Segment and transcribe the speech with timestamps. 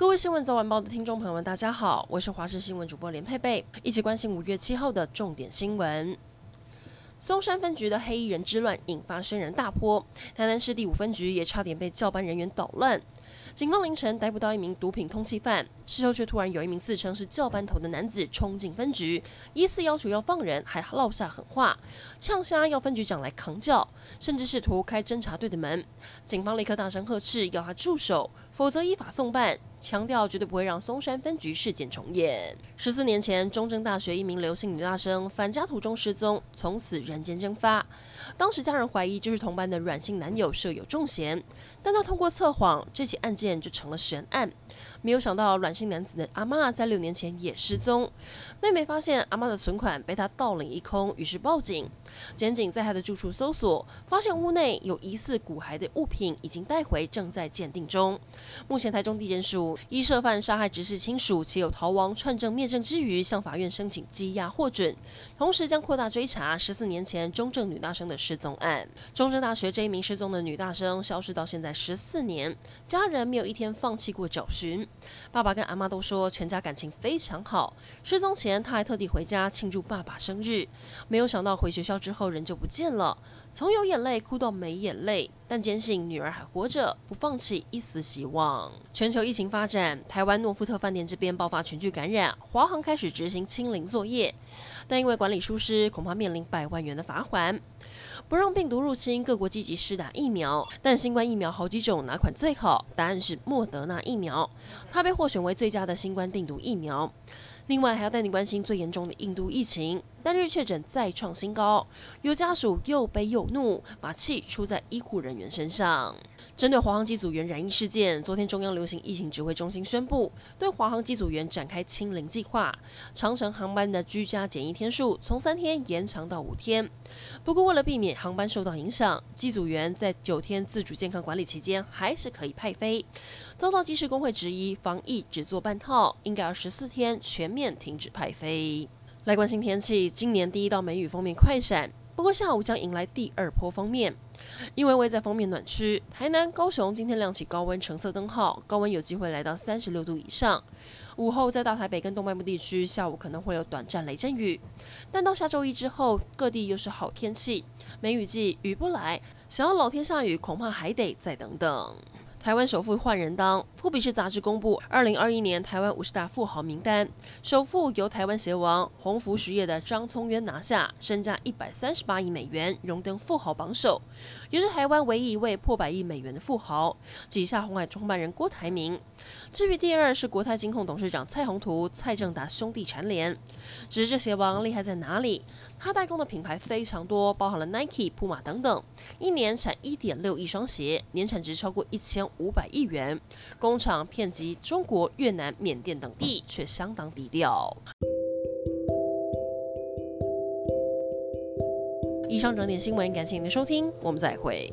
[0.00, 6.16] 各位新闻早晚报的听众朋友们，大家好，我是华视新闻主播连佩佩，一起关心五月七号的重点新闻。
[7.20, 10.02] 松山分局的黑衣人之乱引发轩然大波，
[10.34, 12.98] 台南市第五分局也差点被教班人员捣乱。
[13.54, 19.22] 警方凌晨逮捕到一名毒品通缉犯，事后却突然有一名自称是教班头的男子冲进分局，
[19.52, 21.78] 依次要求要放人，还落下狠话，
[22.18, 23.86] 呛声要分局长来扛教，
[24.18, 25.84] 甚至试图开侦查队的门。
[26.24, 29.58] 警方立刻大声呵斥，要他住手，否则依法送办。
[29.80, 32.54] 强调绝对不会让松山分局事件重演。
[32.76, 37.84] 十四年前，中正大学一名刘姓女大生返家途中失踪，从此人间蒸发。
[38.36, 41.42] 当时家人怀疑就是同班的软性男友设有重嫌，
[41.82, 44.50] 但他通过测谎，这起案件就成了悬案。
[45.02, 48.10] 没有想到软姓男子的阿妈在六年前也失踪，
[48.60, 51.88] 妹妹发现阿妈的存款被他盗领一空，于是报警。
[52.36, 58.20] 检警在他的住处搜索，发现屋内有疑似骨骸的物品，已经带回，正在鉴定中。
[58.68, 64.94] 目前台中地检署依涉犯杀害直系亲属且有逃亡串证灭证之余，向法院申请羁押获准，
[65.38, 68.86] 同时将扩大追查十四年前中正女大生的失踪案。
[69.14, 72.54] 中正大学这一名失踪的女大生消失到现在十四年，
[72.86, 74.86] 家人没有一天放弃过找寻。
[75.32, 77.76] 爸爸跟阿妈都说全家感情非常好。
[78.02, 80.66] 失踪前他还特地回家庆祝爸爸生日，
[81.08, 83.16] 没有想到回学校之后人就不见了，
[83.52, 88.70] 从有眼泪哭到没眼泪，但坚信女儿还活着，不放弃一丝希望。
[88.92, 94.34] 全球疫情发展，台湾诺富特饭店这边爆发群聚感染，华航开始执行清零作业，
[94.86, 97.60] 但因为管理疏失，恐怕面临百万元的罚款。
[98.30, 102.86] 不让病毒入侵，各国积极施打疫苗，但新冠疫苗好几种，哪款最好？
[102.94, 104.48] 答案是莫德纳疫苗，
[104.92, 107.12] 它被获选为最佳的新冠病毒疫苗。
[107.70, 111.86] 另外，还要带你关心最严重的印度疫情，单日确诊再创新高，
[112.22, 116.12] 有家属又悲又怒，把气出在医护人员身上。
[116.56, 122.76] 针对华航机组员染疫事件，昨天中央流行疫情指挥中心宣布，对华航机组员展开清零计划，
[123.14, 126.90] 长程航班的居家检疫天数从三天延长到五天。
[127.44, 133.04] 不过，为了避免航班受到影响，机组员在九天自主健康管理期间还是可以派飞。
[133.60, 138.88] 遭到机师工会质疑，防疫只做半套，应该要十四天全面停止派飞。
[139.24, 141.92] 来关心天气，今年第一道梅雨锋面快闪。
[142.16, 144.16] 不过下午将迎来第二波锋面，
[144.74, 150.64] 因为位在锋面暖区，台南、高雄今天亮起高温橙色灯号，高温有机会来到三十六度以上。
[151.16, 154.58] 午后在大台北跟东半部地区，下午可能会有短暂雷阵雨，
[155.12, 157.62] 但到下周一之后，各地又是好天气，
[158.00, 159.20] 梅雨季雨不来，
[159.50, 161.94] 想要老天下雨，恐怕还得再等等。
[162.42, 167.06] 台湾首富换人当，富比士杂志公布二零二一年台湾五十大富豪名单，
[167.42, 174.00] 首富由台湾鞋王鸿福实业的张聪渊拿下，身价一百三十八亿美元，荣登富豪榜首，
[174.48, 176.96] 也是台湾唯一一位破百亿美元的富豪，
[177.28, 178.98] 挤下红海创办人郭台铭。
[179.52, 183.36] 至于第二是国泰金控董事长蔡宏图、蔡正达兄弟蝉联。
[183.90, 185.42] 只是这鞋王厉害在哪里？
[185.78, 188.82] 他代工的品牌非常多，包含了 Nike、铺马等等，
[189.18, 193.20] 一年产一点六亿双鞋，年产值超过一千五百亿元，
[193.58, 197.76] 工厂遍及中国、越南、缅甸等地，却相当低调。
[202.28, 204.70] 以上整点新闻，感谢您的收听，我们再会。